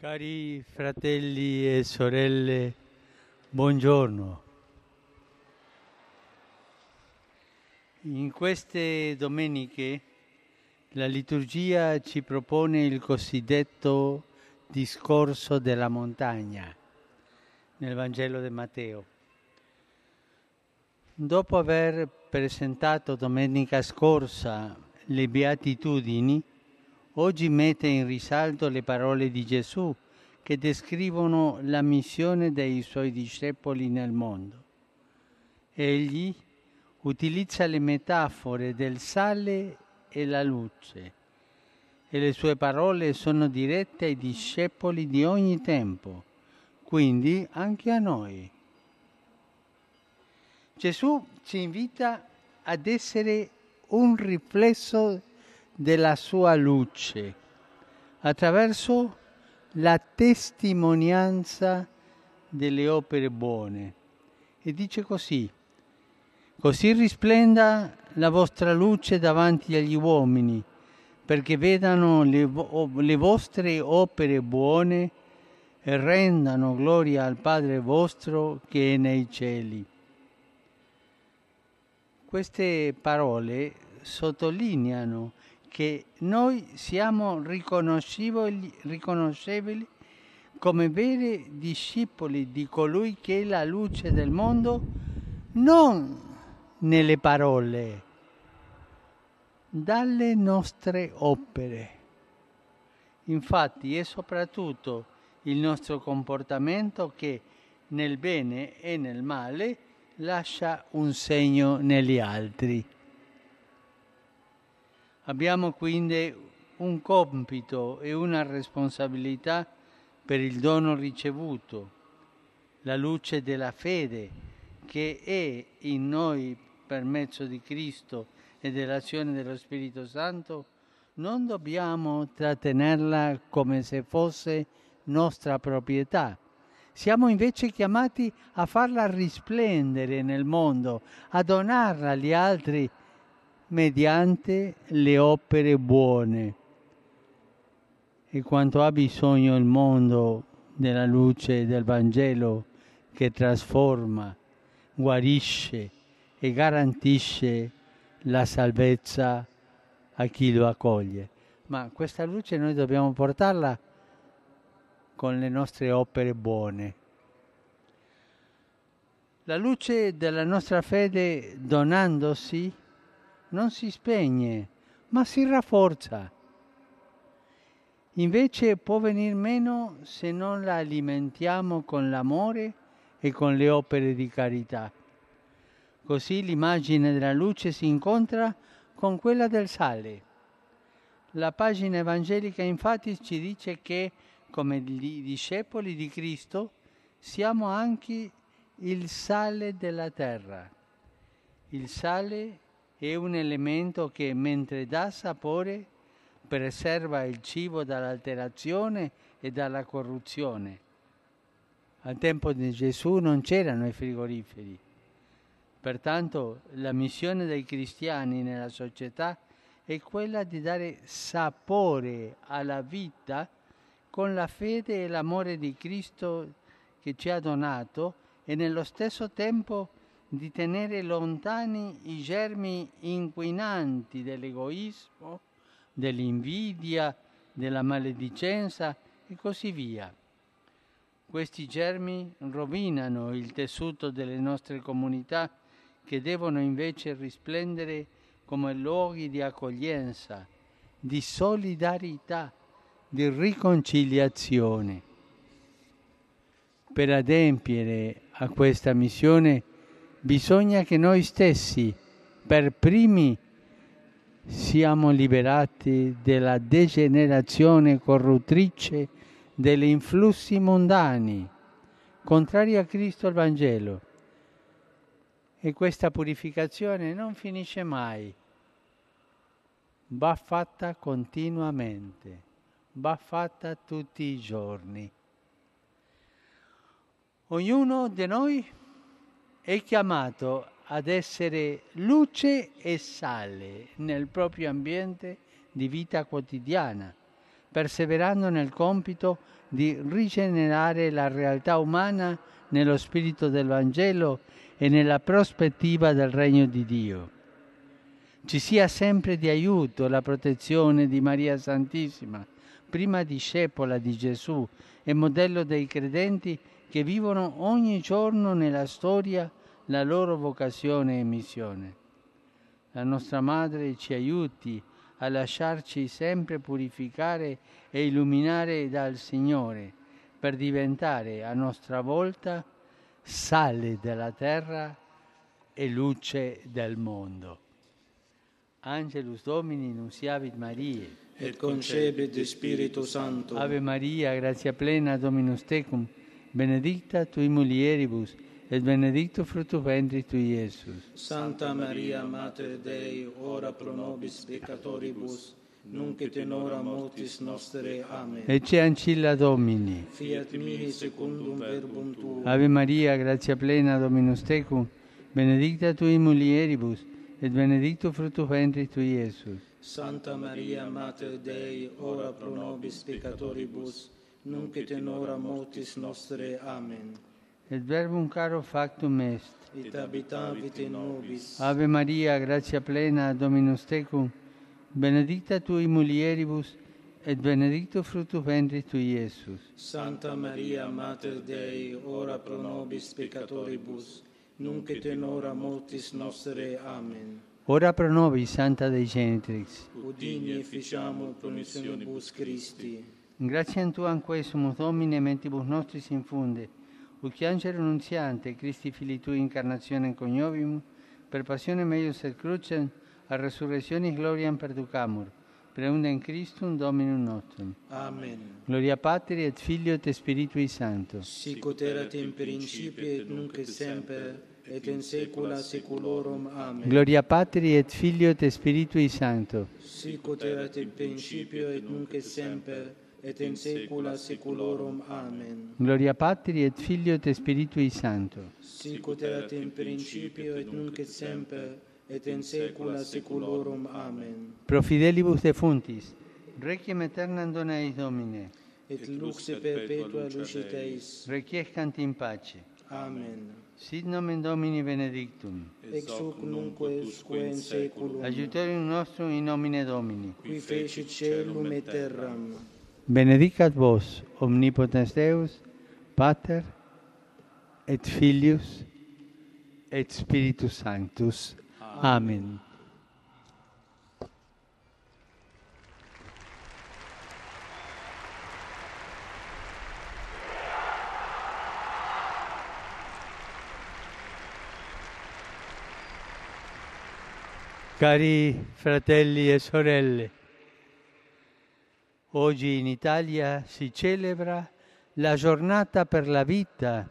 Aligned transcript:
Cari 0.00 0.62
fratelli 0.62 1.76
e 1.76 1.84
sorelle, 1.84 2.72
buongiorno. 3.50 4.42
In 8.04 8.30
queste 8.30 9.14
domeniche 9.18 10.00
la 10.92 11.04
liturgia 11.04 12.00
ci 12.00 12.22
propone 12.22 12.86
il 12.86 12.98
cosiddetto 12.98 14.22
discorso 14.68 15.58
della 15.58 15.88
montagna 15.88 16.74
nel 17.76 17.94
Vangelo 17.94 18.40
di 18.40 18.48
Matteo. 18.48 19.04
Dopo 21.12 21.58
aver 21.58 22.08
presentato 22.30 23.16
domenica 23.16 23.82
scorsa 23.82 24.74
le 25.04 25.28
beatitudini, 25.28 26.42
oggi 27.14 27.48
mette 27.48 27.86
in 27.88 28.06
risalto 28.06 28.68
le 28.68 28.82
parole 28.82 29.30
di 29.30 29.44
Gesù 29.44 29.94
che 30.42 30.58
descrivono 30.58 31.58
la 31.62 31.82
missione 31.82 32.52
dei 32.52 32.82
suoi 32.82 33.10
discepoli 33.10 33.88
nel 33.88 34.10
mondo. 34.10 34.62
Egli 35.74 36.34
utilizza 37.02 37.66
le 37.66 37.78
metafore 37.78 38.74
del 38.74 38.98
sale 38.98 39.76
e 40.08 40.26
la 40.26 40.42
luce 40.42 41.12
e 42.08 42.18
le 42.18 42.32
sue 42.32 42.56
parole 42.56 43.12
sono 43.12 43.48
dirette 43.48 44.06
ai 44.06 44.16
discepoli 44.16 45.06
di 45.06 45.24
ogni 45.24 45.60
tempo, 45.60 46.24
quindi 46.82 47.46
anche 47.52 47.90
a 47.92 48.00
noi. 48.00 48.50
Gesù 50.74 51.24
ci 51.44 51.58
invita 51.58 52.26
ad 52.64 52.86
essere 52.86 53.50
un 53.88 54.16
riflesso 54.16 55.22
della 55.80 56.14
sua 56.14 56.54
luce 56.56 57.34
attraverso 58.20 59.16
la 59.74 59.98
testimonianza 59.98 61.88
delle 62.50 62.86
opere 62.86 63.30
buone. 63.30 63.94
E 64.60 64.74
dice 64.74 65.00
così, 65.00 65.50
così 66.60 66.92
risplenda 66.92 67.96
la 68.14 68.28
vostra 68.28 68.74
luce 68.74 69.18
davanti 69.18 69.74
agli 69.74 69.94
uomini, 69.94 70.62
perché 71.24 71.56
vedano 71.56 72.24
le, 72.24 72.44
vo- 72.44 72.90
le 72.96 73.16
vostre 73.16 73.80
opere 73.80 74.42
buone 74.42 75.10
e 75.80 75.96
rendano 75.96 76.74
gloria 76.74 77.24
al 77.24 77.36
Padre 77.36 77.78
vostro 77.78 78.60
che 78.68 78.94
è 78.94 78.96
nei 78.98 79.28
cieli. 79.30 79.82
Queste 82.26 82.94
parole 83.00 83.72
sottolineano 84.02 85.32
che 85.70 86.06
noi 86.18 86.66
siamo 86.74 87.40
riconoscibili, 87.40 88.72
riconoscibili 88.82 89.86
come 90.58 90.90
veri 90.90 91.46
discepoli 91.52 92.50
di 92.50 92.66
colui 92.66 93.16
che 93.20 93.42
è 93.42 93.44
la 93.44 93.64
luce 93.64 94.12
del 94.12 94.30
mondo, 94.30 94.82
non 95.52 96.20
nelle 96.78 97.18
parole, 97.18 98.02
dalle 99.68 100.34
nostre 100.34 101.12
opere. 101.14 101.98
Infatti 103.26 103.96
è 103.96 104.02
soprattutto 104.02 105.06
il 105.42 105.58
nostro 105.58 106.00
comportamento 106.00 107.12
che 107.14 107.40
nel 107.88 108.18
bene 108.18 108.78
e 108.80 108.96
nel 108.96 109.22
male 109.22 109.78
lascia 110.16 110.84
un 110.90 111.12
segno 111.12 111.76
negli 111.76 112.18
altri. 112.18 112.84
Abbiamo 115.30 115.70
quindi 115.70 116.34
un 116.78 117.00
compito 117.02 118.00
e 118.00 118.12
una 118.12 118.42
responsabilità 118.42 119.64
per 120.24 120.40
il 120.40 120.58
dono 120.58 120.96
ricevuto, 120.96 121.90
la 122.80 122.96
luce 122.96 123.40
della 123.40 123.70
fede 123.70 124.28
che 124.86 125.20
è 125.24 125.64
in 125.86 126.08
noi 126.08 126.58
per 126.84 127.04
mezzo 127.04 127.44
di 127.44 127.60
Cristo 127.60 128.26
e 128.58 128.72
dell'azione 128.72 129.30
dello 129.30 129.56
Spirito 129.56 130.04
Santo, 130.04 130.64
non 131.14 131.46
dobbiamo 131.46 132.30
trattenerla 132.34 133.42
come 133.48 133.84
se 133.84 134.02
fosse 134.02 134.66
nostra 135.04 135.60
proprietà. 135.60 136.36
Siamo 136.92 137.28
invece 137.28 137.70
chiamati 137.70 138.32
a 138.54 138.66
farla 138.66 139.06
risplendere 139.06 140.22
nel 140.22 140.44
mondo, 140.44 141.02
a 141.28 141.44
donarla 141.44 142.10
agli 142.10 142.32
altri 142.32 142.90
mediante 143.70 144.74
le 144.86 145.18
opere 145.18 145.76
buone. 145.78 146.54
E 148.28 148.42
quanto 148.42 148.82
ha 148.82 148.92
bisogno 148.92 149.56
il 149.56 149.64
mondo 149.64 150.44
della 150.74 151.04
luce 151.04 151.66
del 151.66 151.84
Vangelo 151.84 152.64
che 153.12 153.30
trasforma, 153.30 154.34
guarisce 154.94 155.90
e 156.38 156.52
garantisce 156.52 157.70
la 158.24 158.44
salvezza 158.44 159.46
a 160.14 160.26
chi 160.26 160.52
lo 160.52 160.66
accoglie. 160.68 161.28
Ma 161.66 161.90
questa 161.92 162.24
luce 162.24 162.56
noi 162.56 162.74
dobbiamo 162.74 163.12
portarla 163.12 163.78
con 165.14 165.38
le 165.38 165.48
nostre 165.48 165.90
opere 165.90 166.34
buone. 166.34 166.94
La 169.44 169.56
luce 169.56 170.16
della 170.16 170.44
nostra 170.44 170.80
fede 170.82 171.56
donandosi 171.58 172.72
non 173.50 173.70
si 173.70 173.90
spegne, 173.90 174.68
ma 175.08 175.24
si 175.24 175.44
rafforza. 175.44 176.30
Invece 178.14 178.76
può 178.76 178.98
venir 178.98 179.34
meno 179.34 179.98
se 180.02 180.32
non 180.32 180.62
la 180.62 180.76
alimentiamo 180.76 181.82
con 181.82 182.10
l'amore 182.10 182.74
e 183.20 183.32
con 183.32 183.56
le 183.56 183.70
opere 183.70 184.14
di 184.14 184.28
carità. 184.28 184.92
Così 186.04 186.42
l'immagine 186.42 187.12
della 187.12 187.32
luce 187.32 187.70
si 187.70 187.86
incontra 187.86 188.54
con 188.94 189.18
quella 189.18 189.46
del 189.46 189.68
sale. 189.68 190.22
La 191.34 191.52
pagina 191.52 191.98
evangelica 191.98 192.62
infatti 192.62 193.20
ci 193.20 193.38
dice 193.38 193.78
che, 193.80 194.10
come 194.50 194.82
discepoli 194.82 195.94
di 195.94 196.08
Cristo, 196.08 196.72
siamo 197.18 197.66
anche 197.66 198.30
il 198.76 199.08
sale 199.08 199.76
della 199.76 200.10
terra. 200.10 200.68
Il 201.68 201.88
sale 201.88 202.58
è 203.08 203.14
un 203.14 203.34
elemento 203.34 204.10
che 204.10 204.34
mentre 204.34 204.86
dà 204.86 205.10
sapore 205.10 205.86
preserva 206.46 207.24
il 207.24 207.40
cibo 207.40 207.82
dall'alterazione 207.82 209.10
e 209.40 209.50
dalla 209.50 209.84
corruzione. 209.84 210.78
Al 212.02 212.18
tempo 212.18 212.52
di 212.52 212.70
Gesù 212.72 213.16
non 213.16 213.40
c'erano 213.40 213.86
i 213.86 213.92
frigoriferi. 213.92 214.78
Pertanto 215.80 216.60
la 216.72 216.92
missione 216.92 217.46
dei 217.46 217.64
cristiani 217.64 218.42
nella 218.42 218.68
società 218.68 219.38
è 219.84 219.98
quella 220.00 220.44
di 220.44 220.60
dare 220.60 220.98
sapore 221.04 222.36
alla 222.48 222.82
vita 222.82 223.48
con 224.10 224.34
la 224.34 224.46
fede 224.46 225.04
e 225.04 225.08
l'amore 225.08 225.56
di 225.56 225.74
Cristo 225.74 226.52
che 227.00 227.14
ci 227.16 227.30
ha 227.30 227.40
donato 227.40 228.14
e 228.44 228.54
nello 228.54 228.84
stesso 228.84 229.30
tempo 229.30 229.88
di 230.32 230.52
tenere 230.52 231.02
lontani 231.02 231.98
i 232.04 232.22
germi 232.22 232.88
inquinanti 233.00 234.22
dell'egoismo, 234.22 235.40
dell'invidia, 235.92 237.16
della 237.52 237.82
maledicenza 237.82 238.96
e 239.26 239.34
così 239.34 239.72
via. 239.72 240.14
Questi 241.26 241.66
germi 241.66 242.32
rovinano 242.38 243.34
il 243.34 243.50
tessuto 243.50 244.10
delle 244.10 244.38
nostre 244.38 244.78
comunità 244.80 245.50
che 246.04 246.22
devono 246.22 246.60
invece 246.60 247.14
risplendere 247.14 248.06
come 248.44 248.72
luoghi 248.72 249.28
di 249.30 249.42
accoglienza, 249.42 250.46
di 250.98 251.20
solidarietà, 251.20 252.52
di 253.08 253.28
riconciliazione. 253.28 255.02
Per 256.92 257.10
adempiere 257.10 258.22
a 258.32 258.48
questa 258.48 258.92
missione 258.92 259.62
bisogna 260.20 260.82
che 260.82 260.96
noi 260.96 261.22
stessi, 261.22 261.94
per 262.46 262.72
primi, 262.72 263.36
siamo 264.44 265.10
liberati 265.10 266.16
dalla 266.22 266.58
degenerazione 266.58 267.98
corruttrice 267.98 269.08
degli 269.54 269.84
influssi 269.84 270.58
mondani, 270.58 271.48
contrari 272.24 272.76
a 272.76 272.84
Cristo 272.84 273.28
il 273.28 273.34
Vangelo. 273.34 274.00
E 275.60 275.72
questa 275.74 276.10
purificazione 276.10 277.12
non 277.12 277.34
finisce 277.34 277.82
mai, 277.82 278.34
va 280.08 280.34
fatta 280.34 280.94
continuamente, 280.94 282.42
va 282.92 283.16
fatta 283.16 283.74
tutti 283.76 284.22
i 284.22 284.38
giorni. 284.38 285.10
Ognuno 287.48 288.08
di 288.08 288.26
noi 288.26 288.66
è 289.62 289.82
chiamato 289.82 290.66
ad 290.86 291.06
essere 291.06 291.82
luce 291.92 292.70
e 292.78 292.98
sale 292.98 293.88
nel 293.96 294.26
proprio 294.26 294.70
ambiente 294.70 295.36
di 295.70 295.86
vita 295.86 296.24
quotidiana, 296.24 297.14
perseverando 297.70 298.48
nel 298.48 298.70
compito 298.70 299.38
di 299.68 299.96
rigenerare 300.08 301.10
la 301.10 301.28
realtà 301.28 301.78
umana 301.78 302.36
nello 302.68 302.96
spirito 302.96 303.48
del 303.48 303.66
Vangelo 303.66 304.40
e 304.76 304.88
nella 304.88 305.20
prospettiva 305.20 306.12
del 306.12 306.30
regno 306.30 306.66
di 306.66 306.84
Dio. 306.84 307.30
Ci 308.44 308.58
sia 308.58 308.88
sempre 308.88 309.36
di 309.36 309.48
aiuto 309.48 310.08
la 310.08 310.22
protezione 310.22 311.06
di 311.06 311.20
Maria 311.20 311.56
Santissima, 311.56 312.44
prima 312.88 313.22
discepola 313.22 313.98
di 313.98 314.16
Gesù 314.16 314.66
e 315.04 315.12
modello 315.12 315.62
dei 315.62 315.86
credenti 315.86 316.58
che 316.90 317.04
vivono 317.04 317.54
ogni 317.58 318.00
giorno 318.00 318.52
nella 318.52 318.84
storia 318.84 319.48
la 319.86 320.02
loro 320.02 320.36
vocazione 320.36 321.20
e 321.20 321.24
missione. 321.24 321.94
La 322.92 323.04
nostra 323.04 323.40
Madre 323.40 323.96
ci 323.96 324.12
aiuti 324.12 324.82
a 325.18 325.28
lasciarci 325.28 326.08
sempre 326.08 326.58
purificare 326.58 327.58
e 327.90 328.06
illuminare 328.06 328.88
dal 328.88 329.16
Signore 329.16 329.92
per 330.38 330.56
diventare 330.56 331.44
a 331.44 331.54
nostra 331.54 332.00
volta 332.00 332.64
sale 333.22 333.98
della 334.00 334.32
terra 334.32 334.96
e 335.72 335.88
luce 335.88 336.62
del 336.64 336.96
mondo. 336.96 337.58
Angelus 338.80 339.44
Domini 339.44 339.92
nunciavit 339.92 340.54
Mariae. 340.54 341.18
Et 341.36 341.56
concepit 341.56 342.40
Spiritu 342.42 343.02
Sancto. 343.02 343.56
Ave 343.56 343.78
Maria, 343.80 344.34
gratia 344.34 344.72
plena 344.72 345.16
Dominus 345.16 345.64
tecum, 345.64 346.06
benedicta 346.52 347.24
tui 347.24 347.48
mulieribus, 347.48 348.34
et 348.68 348.82
benedictus 348.82 349.46
fructus 349.46 349.82
ventris 349.82 350.24
tui, 350.26 350.52
Iesus. 350.52 351.10
Santa 351.14 351.74
Maria, 351.74 352.22
Mater 352.24 352.78
Dei, 352.78 353.28
ora 353.40 353.72
pro 353.72 353.92
nobis 353.92 354.44
peccatoribus, 354.44 355.54
nunc 355.90 356.20
et 356.20 356.36
in 356.36 356.52
hora 356.52 356.80
mortis 356.80 357.40
nostre. 357.40 358.04
Amen. 358.08 358.44
Ecce 358.46 358.80
ancilla 358.80 359.34
Domini. 359.34 360.06
Fiat 360.08 360.52
mihi 360.52 360.92
secundum 360.92 361.58
verbum 361.58 362.14
tuum. 362.14 362.46
Ave 362.46 362.68
Maria, 362.68 363.16
gratia 363.16 363.56
plena 363.56 363.98
Dominus 363.98 364.42
tecum, 364.42 364.86
benedicta 365.32 365.92
tui 365.92 366.16
mulieribus, 366.18 367.04
et 367.40 367.50
benedictus 367.50 368.14
fructus 368.14 368.48
ventris 368.48 368.88
tui, 368.88 369.14
Iesus. 369.14 369.60
Santa 369.80 370.36
Maria, 370.36 370.88
Mater 370.88 371.38
Dei, 371.38 371.90
ora 371.98 372.32
pro 372.32 372.54
nobis 372.54 373.02
peccatoribus, 373.02 374.10
nunc 374.44 374.76
et 374.76 374.90
in 374.90 375.08
hora 375.08 375.36
mortis 375.36 375.96
nostre. 375.96 376.58
Amen. 376.62 377.14
Et 377.70 377.82
verbum 377.82 378.28
caro 378.28 378.62
factum 378.62 379.20
est. 379.20 379.52
Et 379.76 379.94
habitavit 379.94 380.78
in 380.78 380.92
nobis. 380.92 381.60
Ave 381.60 381.86
Maria, 381.86 382.38
gratia 382.38 382.80
plena 382.80 383.32
Dominus 383.32 383.84
tecum, 383.84 384.30
benedicta 384.92 385.60
tui 385.60 385.86
mulieribus, 385.86 386.74
et 387.24 387.38
benedictus 387.38 388.06
fructus 388.06 388.42
ventris 388.42 388.84
tui, 388.84 389.12
Iesus. 389.12 389.60
Santa 389.76 390.34
Maria, 390.34 390.88
Mater 390.88 391.42
Dei, 391.42 391.94
ora 392.04 392.38
pro 392.38 392.56
nobis 392.56 393.12
peccatoribus, 393.14 394.22
nunc 394.56 394.90
et 394.90 395.04
in 395.04 395.22
hora 395.22 395.52
mortis 395.54 396.12
nostre. 396.12 396.78
Amen. 396.78 397.40
Ora 397.66 397.92
pro 397.92 398.10
nobis, 398.10 398.50
Santa 398.50 398.88
Dei 398.88 399.04
Genitrix. 399.04 399.88
Udini 400.02 400.64
ficiamur 400.64 401.34
promissionibus 401.38 402.32
Christi. 402.32 403.19
Gratiam 403.42 403.90
Tuam 403.90 404.20
quesumus 404.20 404.76
Domine 404.76 405.18
mentibus 405.18 405.64
nostris 405.64 406.10
infunde, 406.10 406.68
ut 407.22 407.40
angelo 407.42 407.80
nunziante, 407.80 408.54
Christi 408.54 408.90
Fili 408.90 409.18
Tui 409.18 409.38
incarnazione 409.38 410.14
coniovimus, 410.14 410.82
per 411.26 411.42
passione 411.42 411.84
meius 411.84 412.22
et 412.24 412.36
crucem, 412.36 412.90
a 413.28 413.36
resurrectionis 413.36 414.14
gloriam 414.14 414.58
perducamur, 414.58 415.32
preundem 415.72 416.18
Christum 416.18 416.76
Dominum 416.76 417.22
nostrum. 417.22 417.74
Amen. 417.88 418.60
Gloria 418.66 418.98
Patri 418.98 419.44
et 419.44 419.58
Filio 419.58 419.94
et 419.94 420.10
Spiritui 420.10 420.68
Sancto. 420.68 421.22
Sic 421.22 421.64
ut 421.64 421.80
erat 421.80 422.12
in 422.12 422.34
principio 422.34 423.06
et 423.08 423.26
nunc 423.26 423.56
et 423.56 423.66
semper 423.66 424.38
et 424.64 424.86
in 424.86 425.00
saecula 425.00 425.56
saeculorum. 425.56 426.46
Amen. 426.52 426.86
Gloria 426.86 427.22
Patri 427.22 427.74
et 427.74 427.90
Filio 427.90 428.34
et 428.36 428.50
Spiritui 428.50 429.08
Sancto. 429.08 429.68
Sic 429.78 430.28
ut 430.28 430.44
erat 430.44 430.76
in 430.76 430.92
principio 430.92 431.70
et 431.70 431.88
nunc 431.88 432.12
et 432.12 432.20
semper 432.20 432.99
et 433.22 433.40
in 433.40 433.54
saecula 433.56 434.16
saeculorum. 434.16 435.02
Amen. 435.08 435.74
Gloria 435.78 436.14
Patri 436.14 436.64
et 436.64 436.76
Filio 436.78 437.14
et 437.14 437.32
Spiritui 437.34 437.90
Sancto. 437.90 438.40
Sic 438.60 439.06
ut 439.06 439.22
erat 439.22 439.52
in 439.52 439.70
principio 439.70 440.56
et 440.56 440.70
nunc 440.72 440.98
et 440.98 441.08
semper 441.08 441.76
et 442.08 442.26
in 442.26 442.42
saecula 442.42 443.04
saeculorum. 443.04 443.86
Amen. 443.92 444.52
Pro 444.66 444.80
fidelibus 444.82 445.42
defuntis, 445.42 446.14
requiem 446.60 447.00
aeternam 447.00 447.52
dona 447.52 447.78
eis 447.80 447.94
Domine, 447.94 448.50
Et 448.88 449.06
luxe 449.08 449.52
perpetua 449.60 450.26
lucit 450.34 450.72
eis. 450.74 451.26
requiescant 451.28 451.98
in 451.98 452.12
pace. 452.14 452.58
Amen. 452.90 453.52
Sit 453.76 454.04
nomen 454.04 454.42
Domini 454.42 454.82
benedictum. 454.82 455.70
Ex 455.92 456.08
hoc 456.08 456.38
nunc 456.42 456.78
usque 456.80 457.36
in 457.38 457.56
saeculum. 457.56 458.24
Aiuterium 458.24 458.88
nostrum 458.88 459.30
in 459.30 459.44
nomine 459.44 459.84
Domini. 459.84 460.34
Qui 460.42 460.58
fecit 460.58 461.06
celum 461.08 461.70
et 461.72 461.84
terram. 461.84 462.56
benedicat 463.10 463.74
vos 463.74 464.22
omnipotens 464.38 465.12
Deus, 465.12 465.60
Pater 466.16 466.62
et 467.88 468.06
Filius 468.06 468.84
et 469.90 470.12
Spiritus 470.12 470.72
Sanctus. 470.72 471.56
Amen. 471.80 472.04
Amen. 472.04 472.60
Cari 487.98 488.64
fratelli 488.72 489.52
e 489.52 489.58
sorelle, 489.58 490.30
oggi 492.32 492.78
in 492.78 492.86
Italia 492.86 493.64
si 493.66 493.92
celebra 493.92 494.68
la 495.14 495.34
giornata 495.34 496.06
per 496.06 496.28
la 496.28 496.44
vita 496.44 497.08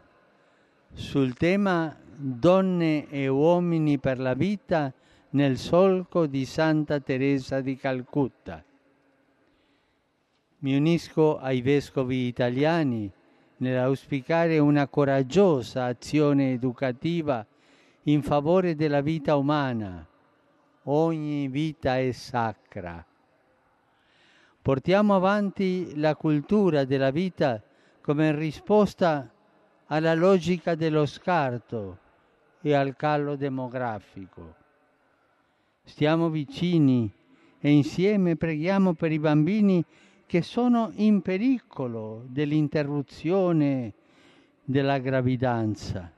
sul 0.92 1.34
tema 1.34 1.94
Donne 2.16 3.08
e 3.08 3.28
uomini 3.28 3.98
per 3.98 4.18
la 4.18 4.34
vita 4.34 4.92
nel 5.30 5.58
solco 5.58 6.26
di 6.26 6.44
Santa 6.44 7.00
Teresa 7.00 7.60
di 7.60 7.76
Calcutta. 7.76 8.64
Mi 10.58 10.76
unisco 10.76 11.38
ai 11.38 11.60
vescovi 11.60 12.26
italiani 12.26 13.10
nell'auspicare 13.58 14.58
una 14.58 14.88
coraggiosa 14.88 15.84
azione 15.84 16.52
educativa 16.52 17.46
in 18.04 18.22
favore 18.22 18.74
della 18.74 19.00
vita 19.02 19.36
umana. 19.36 20.06
Ogni 20.84 21.48
vita 21.48 21.98
è 21.98 22.10
sacra. 22.12 23.04
Portiamo 24.70 25.16
avanti 25.16 25.96
la 25.96 26.14
cultura 26.14 26.84
della 26.84 27.10
vita 27.10 27.60
come 28.00 28.32
risposta 28.32 29.28
alla 29.86 30.14
logica 30.14 30.76
dello 30.76 31.06
scarto 31.06 31.98
e 32.60 32.72
al 32.72 32.94
calo 32.94 33.34
demografico. 33.34 34.54
Stiamo 35.82 36.28
vicini 36.28 37.12
e 37.58 37.68
insieme 37.68 38.36
preghiamo 38.36 38.94
per 38.94 39.10
i 39.10 39.18
bambini 39.18 39.84
che 40.24 40.40
sono 40.40 40.92
in 40.94 41.20
pericolo 41.20 42.22
dell'interruzione 42.28 43.92
della 44.62 44.98
gravidanza, 44.98 46.12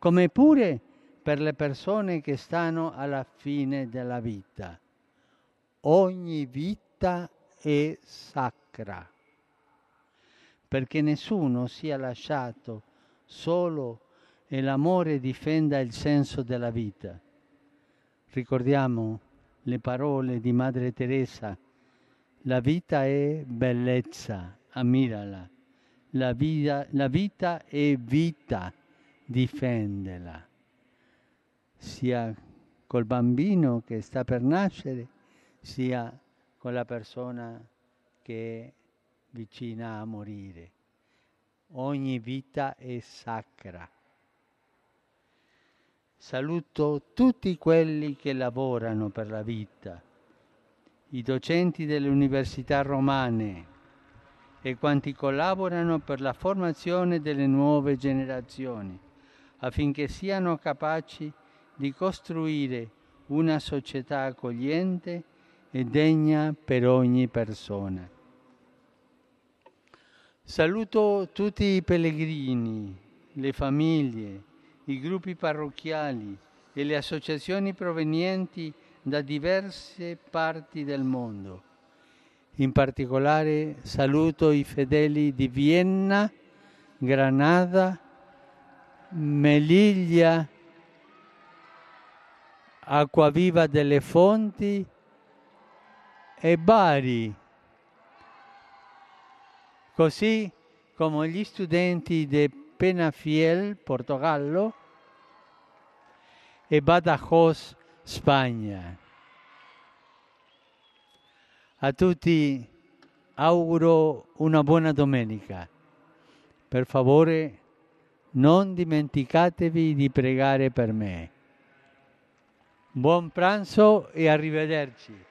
come 0.00 0.28
pure 0.28 0.80
per 1.22 1.38
le 1.38 1.54
persone 1.54 2.20
che 2.20 2.36
stanno 2.36 2.92
alla 2.96 3.24
fine 3.36 3.88
della 3.88 4.18
vita. 4.18 4.76
Ogni 5.82 6.46
vita 6.46 7.30
è 7.62 7.96
sacra, 8.02 9.08
perché 10.66 11.00
nessuno 11.00 11.68
sia 11.68 11.96
lasciato 11.96 12.82
solo 13.24 14.00
e 14.48 14.60
l'amore 14.60 15.20
difenda 15.20 15.78
il 15.78 15.92
senso 15.92 16.42
della 16.42 16.70
vita. 16.70 17.18
Ricordiamo 18.30 19.20
le 19.62 19.78
parole 19.78 20.40
di 20.40 20.52
Madre 20.52 20.92
Teresa, 20.92 21.56
la 22.42 22.58
vita 22.58 23.04
è 23.04 23.44
bellezza, 23.46 24.58
ammirala, 24.70 25.48
la 26.10 26.32
vita, 26.32 26.84
la 26.90 27.06
vita 27.06 27.64
è 27.64 27.96
vita, 27.96 28.72
difendela, 29.24 30.44
sia 31.76 32.34
col 32.88 33.04
bambino 33.04 33.82
che 33.86 34.00
sta 34.00 34.24
per 34.24 34.42
nascere, 34.42 35.06
sia 35.60 36.12
con 36.62 36.74
la 36.74 36.84
persona 36.84 37.60
che 38.22 38.62
è 38.64 38.72
vicina 39.30 39.98
a 39.98 40.04
morire. 40.04 40.70
Ogni 41.72 42.20
vita 42.20 42.76
è 42.76 43.00
sacra. 43.00 43.90
Saluto 46.16 47.02
tutti 47.14 47.58
quelli 47.58 48.14
che 48.14 48.32
lavorano 48.32 49.08
per 49.08 49.28
la 49.28 49.42
vita, 49.42 50.00
i 51.08 51.22
docenti 51.22 51.84
delle 51.84 52.08
università 52.08 52.82
romane, 52.82 53.66
e 54.60 54.76
quanti 54.76 55.12
collaborano 55.12 55.98
per 55.98 56.20
la 56.20 56.32
formazione 56.32 57.20
delle 57.20 57.48
nuove 57.48 57.96
generazioni, 57.96 58.96
affinché 59.56 60.06
siano 60.06 60.58
capaci 60.58 61.32
di 61.74 61.92
costruire 61.92 62.88
una 63.26 63.58
società 63.58 64.22
accogliente 64.22 65.24
e 65.74 65.84
degna 65.84 66.54
per 66.64 66.86
ogni 66.86 67.28
persona. 67.28 68.06
Saluto 70.42 71.30
tutti 71.32 71.64
i 71.64 71.82
pellegrini, 71.82 72.94
le 73.32 73.52
famiglie, 73.52 74.42
i 74.84 75.00
gruppi 75.00 75.34
parrocchiali 75.34 76.36
e 76.74 76.84
le 76.84 76.94
associazioni 76.94 77.72
provenienti 77.72 78.70
da 79.00 79.22
diverse 79.22 80.18
parti 80.30 80.84
del 80.84 81.04
mondo. 81.04 81.62
In 82.56 82.72
particolare 82.72 83.76
saluto 83.80 84.50
i 84.50 84.64
fedeli 84.64 85.32
di 85.32 85.48
Vienna, 85.48 86.30
Granada, 86.98 87.98
Melilla, 89.12 90.46
Acquaviva 92.84 93.66
delle 93.68 94.00
Fonti 94.00 94.84
e 96.44 96.58
Bari, 96.58 97.32
così 99.94 100.50
come 100.96 101.28
gli 101.28 101.44
studenti 101.44 102.26
di 102.26 102.50
Penafiel, 102.50 103.76
Portogallo, 103.76 104.74
e 106.66 106.82
Badajoz, 106.82 107.76
Spagna. 108.02 108.98
A 111.76 111.92
tutti 111.92 112.68
auguro 113.34 114.32
una 114.38 114.64
buona 114.64 114.90
domenica. 114.90 115.68
Per 116.66 116.86
favore 116.86 117.58
non 118.30 118.74
dimenticatevi 118.74 119.94
di 119.94 120.10
pregare 120.10 120.72
per 120.72 120.92
me. 120.92 121.30
Buon 122.90 123.30
pranzo 123.30 124.10
e 124.10 124.28
arrivederci. 124.28 125.30